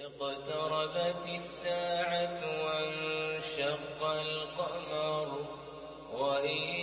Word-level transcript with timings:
اقتربت 0.00 1.26
الساعة 1.28 2.40
وانشق 2.64 4.02
القمر 4.02 5.28
وإن 6.12 6.79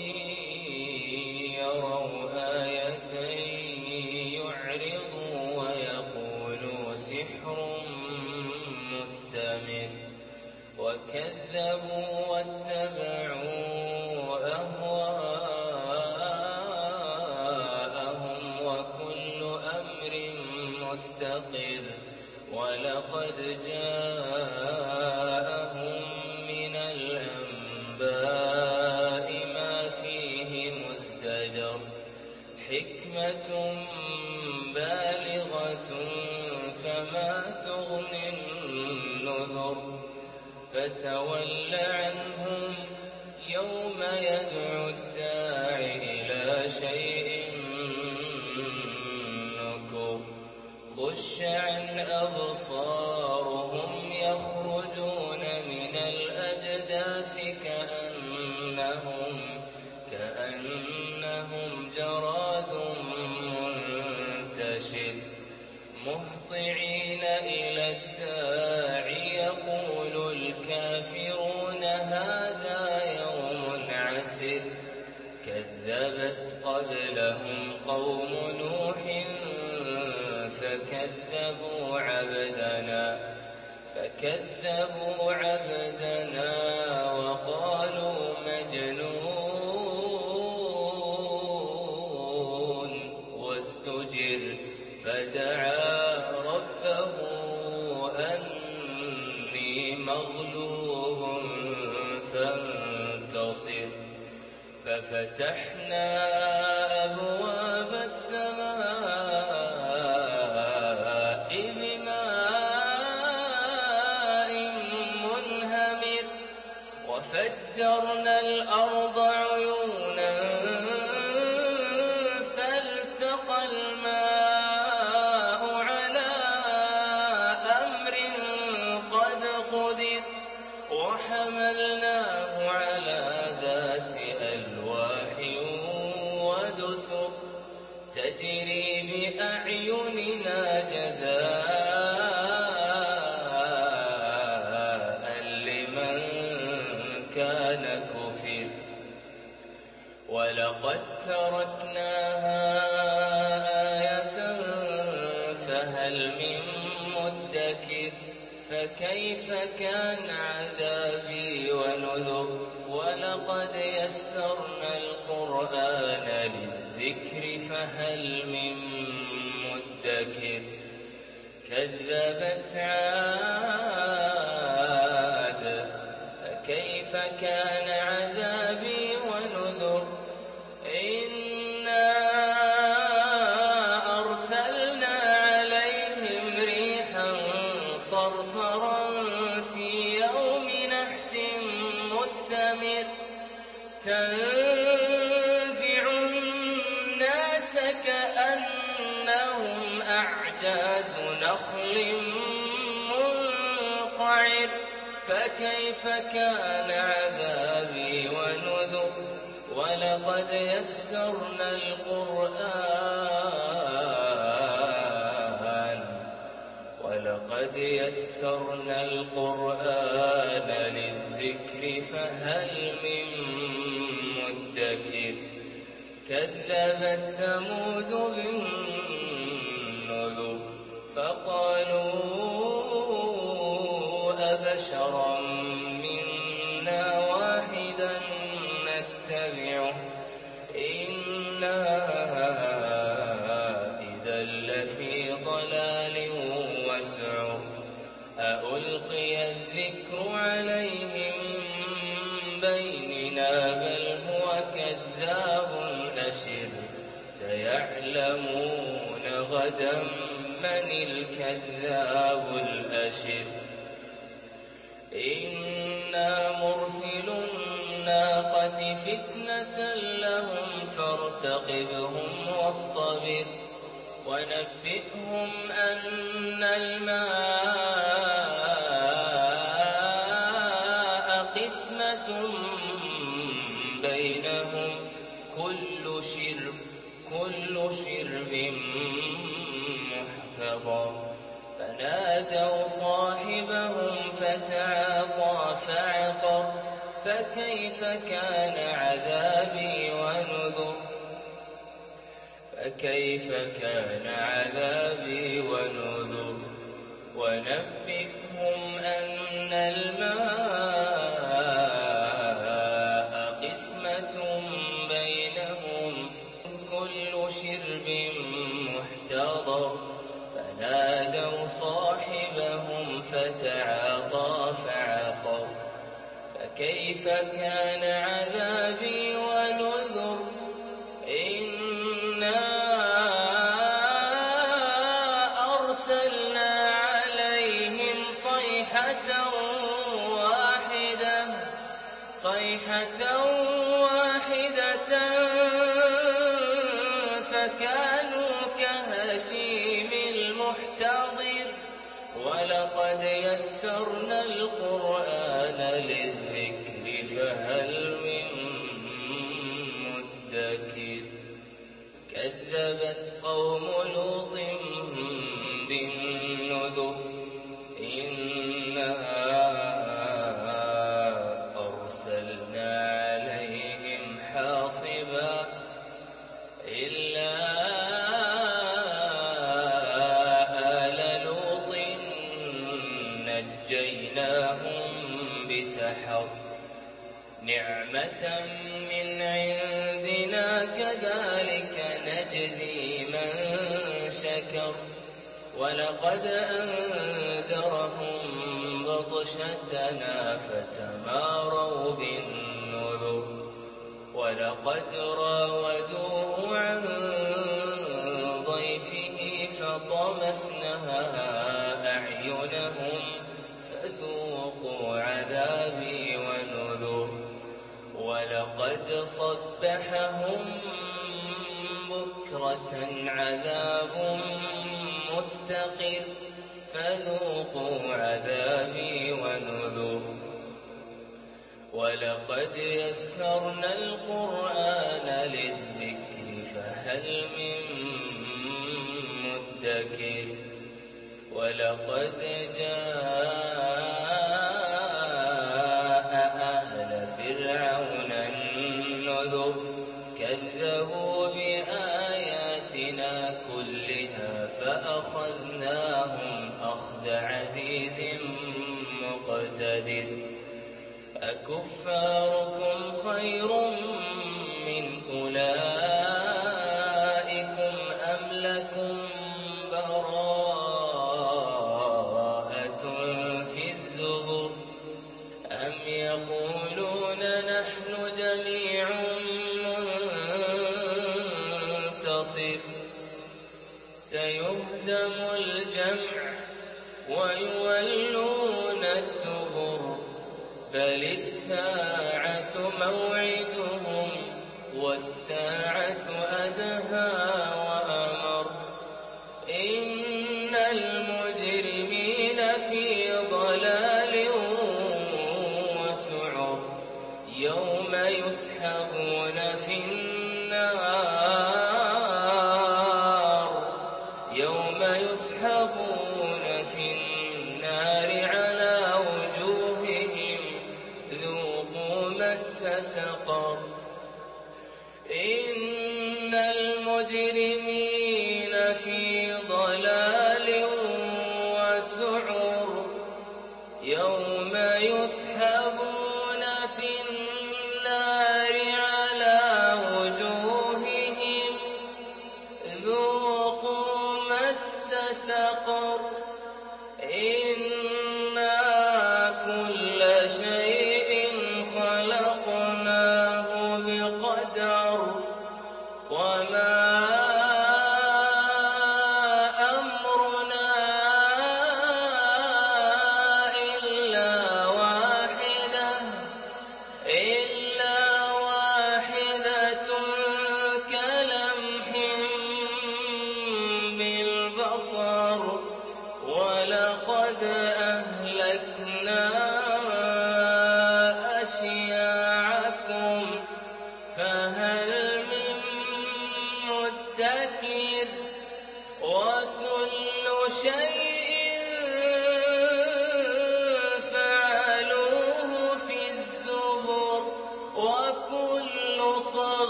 أجداث 56.58 57.36
كأنهم 57.64 59.36
كأنهم 60.12 61.27
فتحنا 105.38 106.10
أَبْوَابَ 107.06 107.94
السَّمَاءِ 107.94 108.82
بِمَاءٍ 111.78 112.92
مُّنْهَمِرٍ 115.30 116.26
وَفَجَّرْنَا 117.08 118.36
الْأَرْضَ 118.40 119.18
كيف 205.58 206.08
كان 206.08 206.92
عذابي 206.92 208.30
ونذر 208.30 209.12
ولقد 209.76 210.52
يسرنا 210.52 211.70
القرآن 211.72 213.18
ولقد 217.04 217.78
يسرنا 217.78 219.04
القرآن 219.04 220.70
للذكر 220.96 222.02
فهل 222.02 222.72
من 223.04 223.28
مدكر 224.38 225.36
كذبت 226.30 227.24
ثمود 227.40 228.12
بالنسبة 228.36 228.87
بشرا. 234.78 235.77
ونبئهم 274.48 275.72
أن 275.72 276.64
الماء 276.64 277.28
قسمة 281.44 282.30
بينهم. 284.02 285.10
كل 285.58 286.24
شرب 286.24 286.76
كل 287.30 287.90
شرب 287.94 288.74
محتضر. 290.12 291.12
فنادوا 291.80 292.88
صاحبهم 292.88 294.32
فتعاطى 294.32 295.78
فعقر. 295.88 296.74
فكيف 297.26 298.04
كان 298.04 298.96
عذاب 298.96 299.47
كيف 303.00 303.52
كان 303.82 304.28
عذابي 304.28 305.60
ونذر؟ 305.60 306.58
ونبئهم 307.36 308.98
أن 308.98 309.74
الماء 309.74 310.48
قسمة 313.64 314.62
بينهم 315.10 316.32
كل 316.92 317.34
شرب 317.54 318.08
محتضر. 318.88 320.00
فنادوا 320.56 321.68
صاحبهم 321.68 323.22
فتعاطى 323.22 324.74
فعقر. 324.86 325.68
فكيف 326.56 327.28
كان 327.28 328.04
عذابي 328.04 328.77
لقد 396.18 396.46
أنذرهم 396.46 398.40
بطشتنا 399.06 400.58
فتماروا 400.58 402.12
بالنذر 402.12 403.44
ولقد 404.34 405.14
راودوه 405.14 406.78
عن 406.78 407.04
ضيفه 408.66 409.68
فطمسنا 409.80 410.96
أعينهم 412.06 413.20
فذوقوا 413.90 415.20
عذابي 415.20 416.38
ونذر 416.38 417.30
ولقد 418.16 419.24
صبحهم 419.24 420.82
بكرة 422.10 422.94
عذابي 428.20 429.32
ونذر. 429.32 430.22
ولقد 431.94 432.78
يسرنا 432.78 433.98
القرآن 433.98 435.52
للذكر 435.52 436.64
فهل 436.74 437.46
من 437.58 437.82
مدكر؟ 439.44 440.46
ولقد 441.52 442.42
جاء 442.78 443.37
والساعة 495.18 496.28
أدهى. 496.66 497.47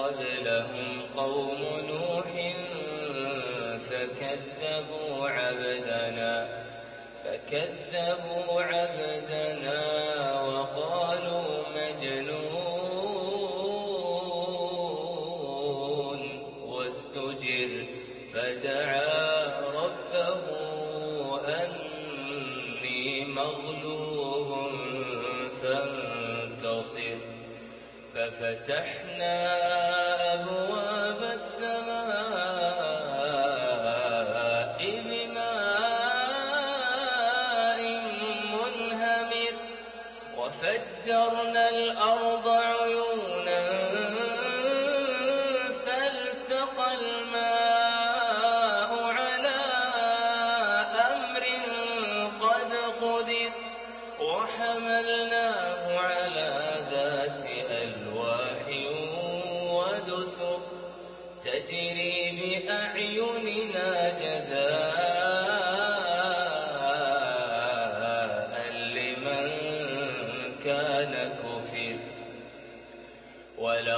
قَبْلَهُمْ 0.00 1.02
قَوْمُ 1.16 1.60
نُوحٍ 1.90 2.32
فَكَذَّبُوا 3.88 5.28
عَبْدَنَا 5.28 6.32
فَكَذَّبُوا 7.24 8.62
عَبْدَنَا 8.62 9.80
وَقَالُوا 10.40 11.48
مَجْنُونٌ 11.78 12.60
وَازْدُجِرَ 16.64 17.70
فَدَعَا 18.32 19.10
رَبَّهُ 19.80 20.42
أَنِّي 21.62 23.24
مَغْلُوبٌ 23.24 24.50
فَانتَصِرْ 25.62 27.16
فَفَتَحْنَا 28.14 29.79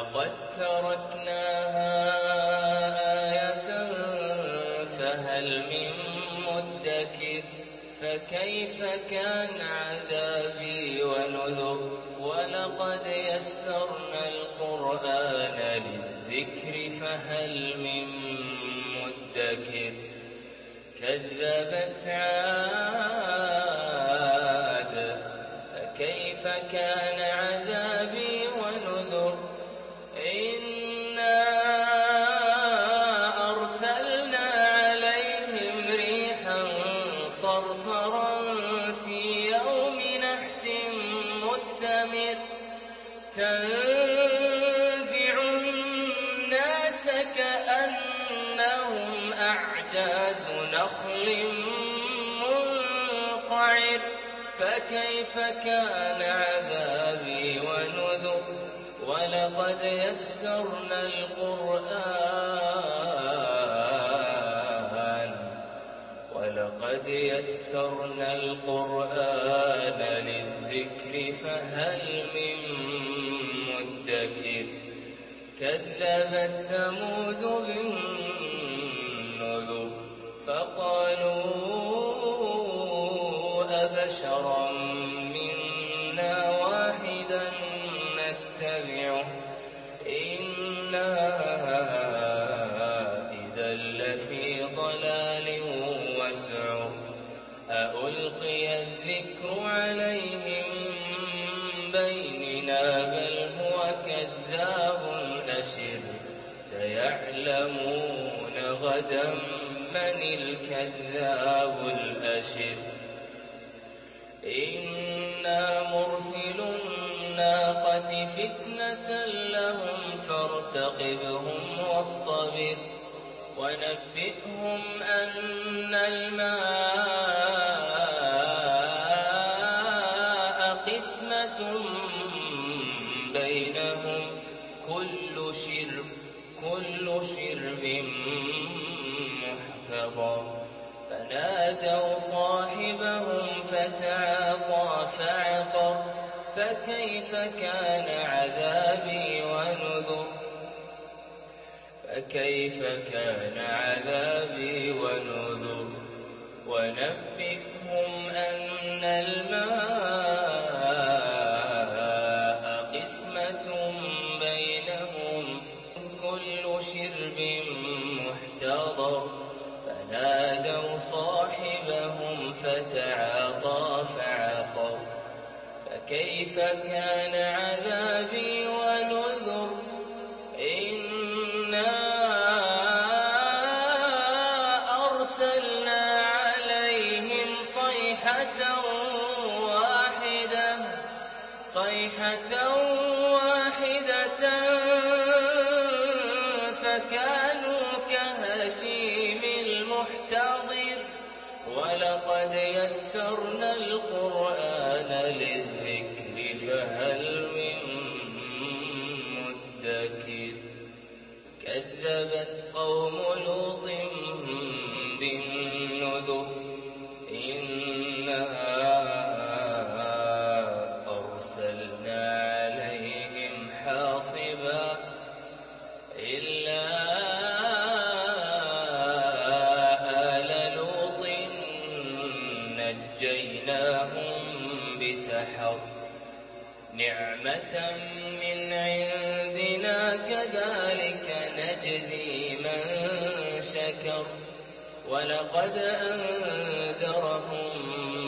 لقد 0.03 0.51
تَّرَكْنَاهَا 0.57 1.95
آيَةً 3.31 3.69
فَهَلْ 4.85 5.63
مِن 5.63 5.93
مُّدَّكِرٍ؟ 6.43 7.43
فَكَيْفَ 8.01 8.83
كَانَ 9.11 9.61
عَذَابِي 9.61 11.03
وَنُذُرِ؟ 11.03 11.79
وَلَقَدْ 12.21 13.07
يَسَّرْنَا 13.07 14.29
الْقُرْآنَ 14.29 15.83
لِلذِّكْرِ 15.83 16.91
فَهَلْ 17.01 17.77
مِن 17.77 18.07
مُّدَّكِرٍ؟ 18.99 19.93
كَذَّبَتْ 21.01 22.07
عَادٌ 22.07 22.82
وعير 53.93 54.01
فكيف 54.59 55.35
كان 55.39 56.23
عذابي 56.23 57.61
ونذر؟ 57.61 58.43
ولقد 59.07 59.85
يسرنا 59.85 61.03
القرآن 61.03 62.13
ولقد 66.35 67.09
يسرنا 67.09 68.35
القرآن 68.35 70.01
للذكر 70.27 71.33
فهل 71.33 72.03
من 72.35 72.59
مدكر؟ 73.69 74.67
كذبت 75.61 76.55
ثمود 76.71 77.43
بالنذر 77.67 79.63
فقالوا 80.47 81.72
غدا 109.03 109.35
من 109.95 110.23
الكذاب 110.23 111.89
الأشر 111.89 112.77
إنا 114.45 115.83
مرسل 115.83 116.61
الناقة 116.61 118.27
فتنة 118.27 119.27
لهم 119.27 120.17
فارتقبهم 120.29 121.79
واصطبر 121.79 122.77
ونبئهم 123.59 125.03
أن 125.03 125.95
الماء 125.95 126.72
فكيف 146.57 147.35
كان 147.35 148.27
عذابي 148.27 149.43
ونذر؟ 149.43 150.27
فكيف 152.09 152.83
كان 153.13 153.59
عذابي 153.59 154.91
ونذر؟ 154.91 155.42
فكان 176.57 177.35
عذابي 177.35 178.67
ولي 178.67 179.12
وَلَقَدْ 245.13 245.77
أَنذَرَهُم 245.77 247.73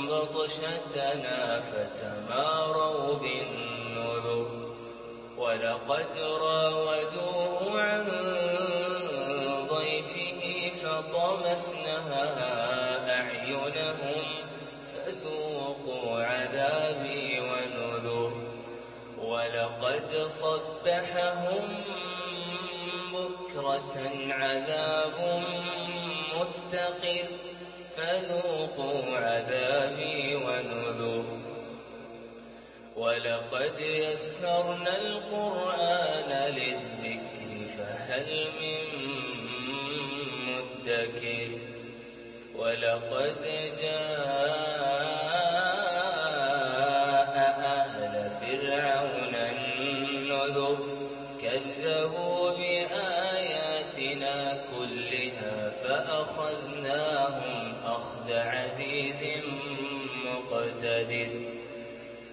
بَطْشَتَنَا 0.08 1.60
فَتَمَارَوْا 1.60 3.14
بِالنُّذُرِ 3.16 4.46
وَلَقَدْ 5.38 6.18
رَاوَدُوهُ 6.18 7.80
عَن 7.80 8.04
ضَيْفِهِ 9.68 10.40
فَطَمَسْنَا 10.82 11.98
أَعْيُنَهُمْ 13.20 14.24
فَذُوقُوا 14.92 16.22
عَذَابِي 16.22 17.40
وَنُذُرِ 17.40 18.32
وَلَقَدْ 19.18 20.26
صَبَّحَهُم 20.26 21.64
بُكْرَةً 23.14 23.96
عَذَابٌ 24.30 25.16
مستقر 26.74 27.26
فذوقوا 27.96 29.16
عذابي 29.16 30.34
ونذر. 30.34 31.24
ولقد 32.96 33.80
يسرنا 33.80 35.00
القرآن 35.00 36.52
للذكر 36.54 37.66
فهل 37.78 38.46
من 38.60 38.84
مدكر؟ 40.46 41.48
ولقد 42.54 43.42
جاء 43.82 44.73
كلها 54.52 55.70
فأخذناهم 55.70 57.74
أخذ 57.84 58.32
عزيز 58.32 59.24
مقتدر. 60.24 61.28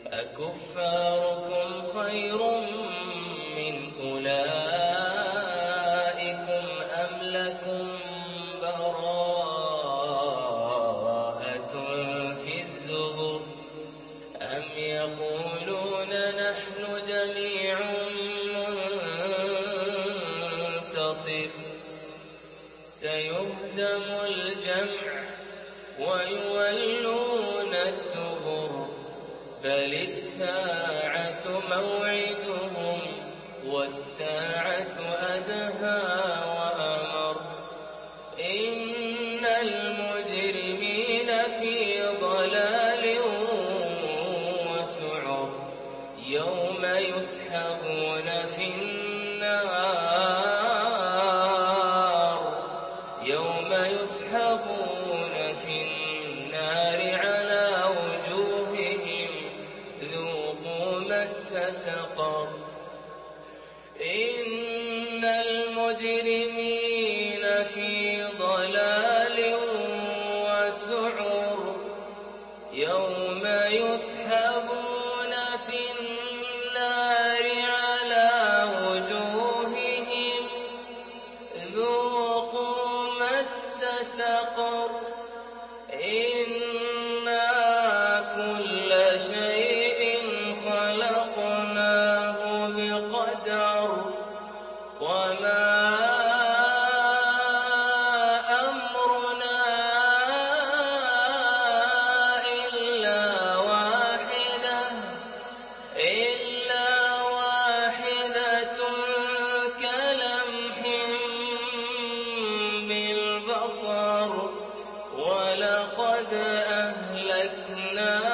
أكفاركم 0.08 1.84
خير 2.00 2.39
أهلكنا 117.72 118.31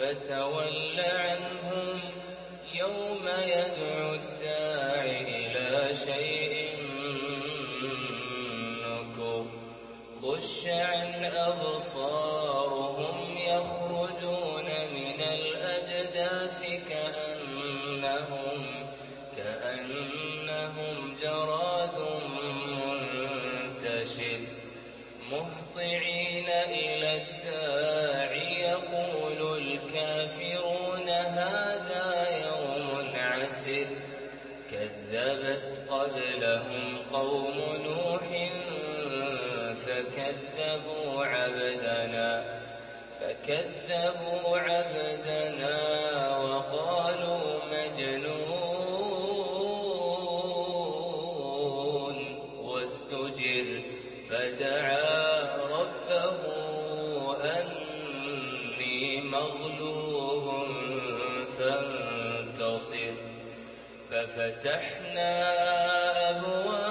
فَتَوَلَّ 0.00 1.00
عَنْهُمْ 1.00 2.00
يَوْمَ 2.74 3.28
يدعو 3.28 4.14
الدَّاعِ 4.14 5.04
إِلَىٰ 5.04 5.94
شَيْءٍ 5.94 6.76
نُّكُرٍ. 8.80 9.44
خُشَّعًا 10.22 11.04
أَبْصَارُهُمْ 11.24 11.89
مغلوب 59.30 60.66
فانتصر. 61.58 63.14
ففتحنا 64.10 65.32
أبواب 66.30 66.89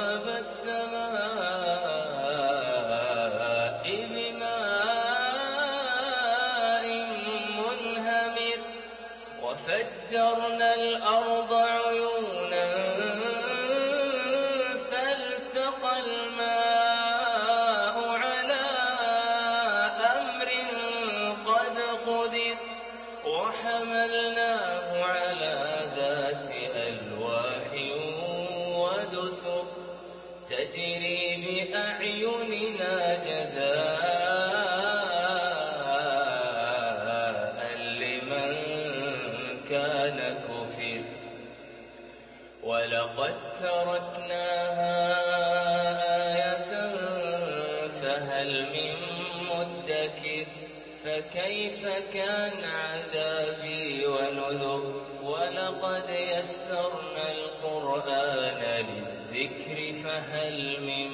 فَانظُرْ 54.49 54.91
وَلَقَدْ 55.23 56.09
يَسَّرْنَا 56.09 57.31
الْقُرْآنَ 57.31 58.85
لِلذِّكْرِ 58.85 59.93
فَهَلْ 60.03 60.79
مِن 60.81 61.09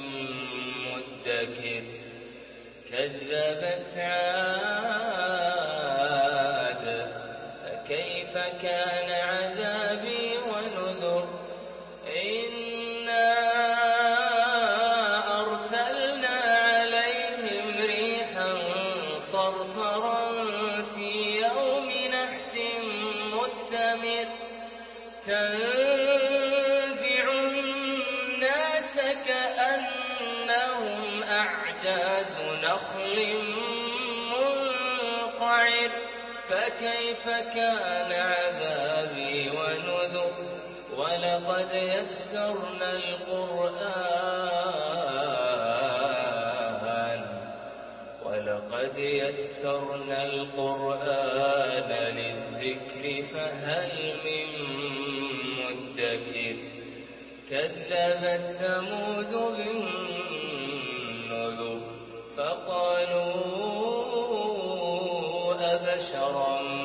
مُّدَّكِرٍ؟ 0.84 1.82
كَذَّبَتْ 2.90 3.96
عَادٌ 3.96 4.65
فكان 37.26 38.12
عذابي 38.12 39.50
ونذر 39.50 40.32
ولقد 40.96 41.72
يسرنا 41.72 42.92
القرآن 42.92 44.36
ولقد 48.24 48.98
يسرنا 48.98 50.24
القرآن 50.24 51.90
للذكر 52.16 53.22
فهل 53.22 53.92
من 54.24 54.48
مدكر 55.58 56.56
كذبت 57.50 58.44
ثمود 58.60 59.32
بالنذر 59.56 61.46
فقالوا 62.36 63.66
أبشرا 65.60 66.75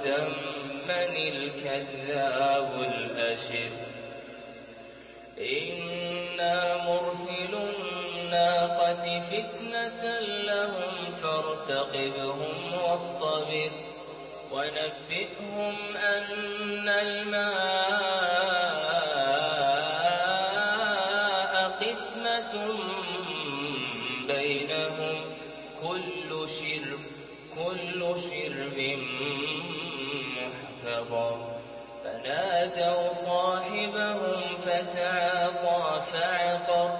غدا 0.00 0.28
من 0.88 1.16
الكذاب 1.16 2.82
الأشر. 2.82 3.70
إنا 5.38 6.76
مرسل 6.84 7.54
الناقة 7.54 9.20
فتنة 9.20 10.20
لهم 10.20 11.12
فارتقبهم 11.22 12.74
واصطبر. 12.74 13.70
ونبئهم 14.52 15.96
أن 15.96 16.88
الماء 16.88 17.50
قسمة 21.68 22.54
بينهم. 24.26 25.16
كل 25.82 26.48
شرب 26.48 27.19
كل 27.56 28.14
شرب 28.18 28.98
محتضر. 30.36 31.50
فنادوا 32.04 33.12
صاحبهم 33.12 34.56
فتعاطى 34.56 36.02
فعقر. 36.12 36.98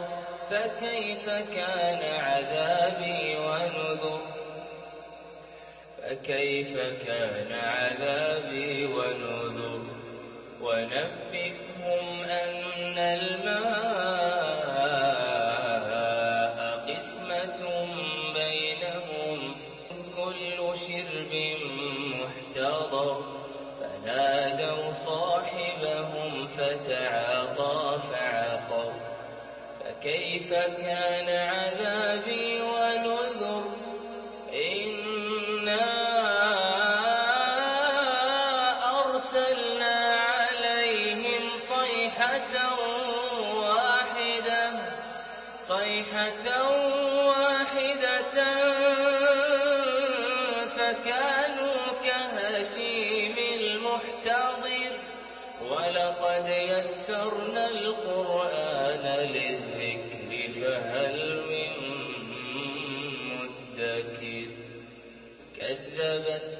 فكيف 0.50 1.28
كان 1.28 2.20
عذابي 2.20 3.36
ونذر؟ 3.36 4.20
فكيف 6.02 6.78
كان 7.06 7.52
عذابي 7.52 8.86
ونذر؟ 8.86 9.80
ونبئهم 10.60 11.59
المحتضر 54.00 54.96
ولقد 55.62 56.48
يسرنا 56.48 57.70
القرآن 57.70 59.26
للذكر 59.26 60.52
فهل 60.60 61.42
من 61.48 61.72
مدكر؟ 63.30 64.46
كذبت 65.56 66.59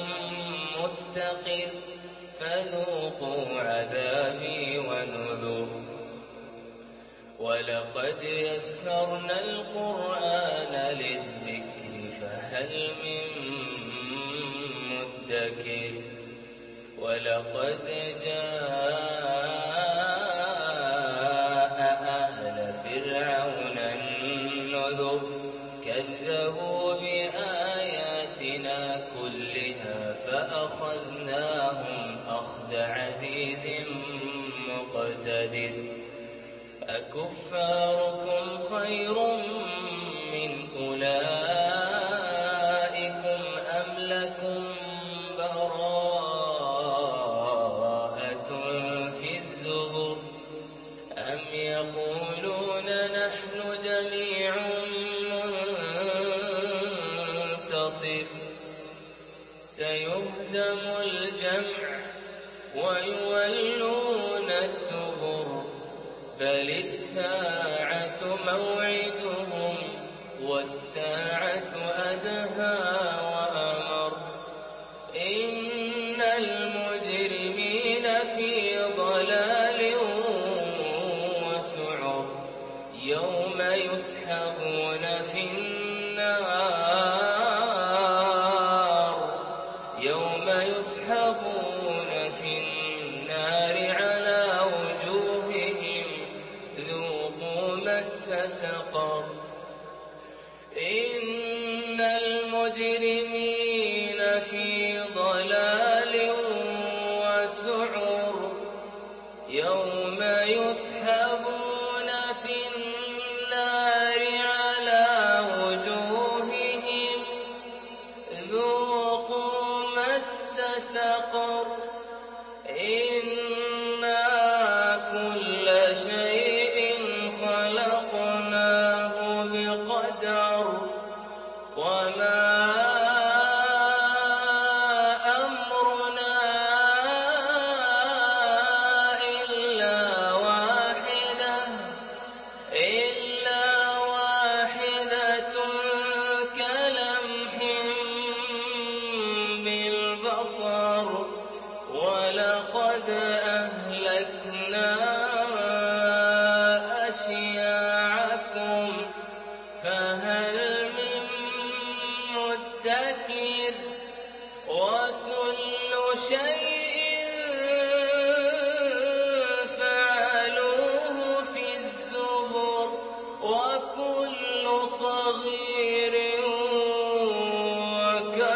مستقر 0.85 1.69
فذوقوا 2.39 3.59
عذابي 3.59 4.77
ونذر. 4.77 5.67
ولقد 7.39 8.23
يسرنا 8.23 9.39
القرآن 9.43 10.97
للذكر 10.97 12.09
فهل 12.21 12.91
من 13.03 13.27
مدكر؟ 14.89 15.91
ولقد 16.99 17.85
جاء 18.25 19.00
يقولون 51.53 52.85
نحن 52.89 53.57
جميع 53.83 54.55
منتصر 57.29 58.25
سيهزم 59.65 60.79
الجمع 61.01 62.01
ويولون 62.75 64.49
الدبر 64.51 65.63
بل 66.39 66.69
الساعة 66.69 68.19
موعدهم 68.45 69.77
والساعة 70.41 71.73
أدهى 72.11 73.10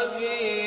وكبير 0.05 0.64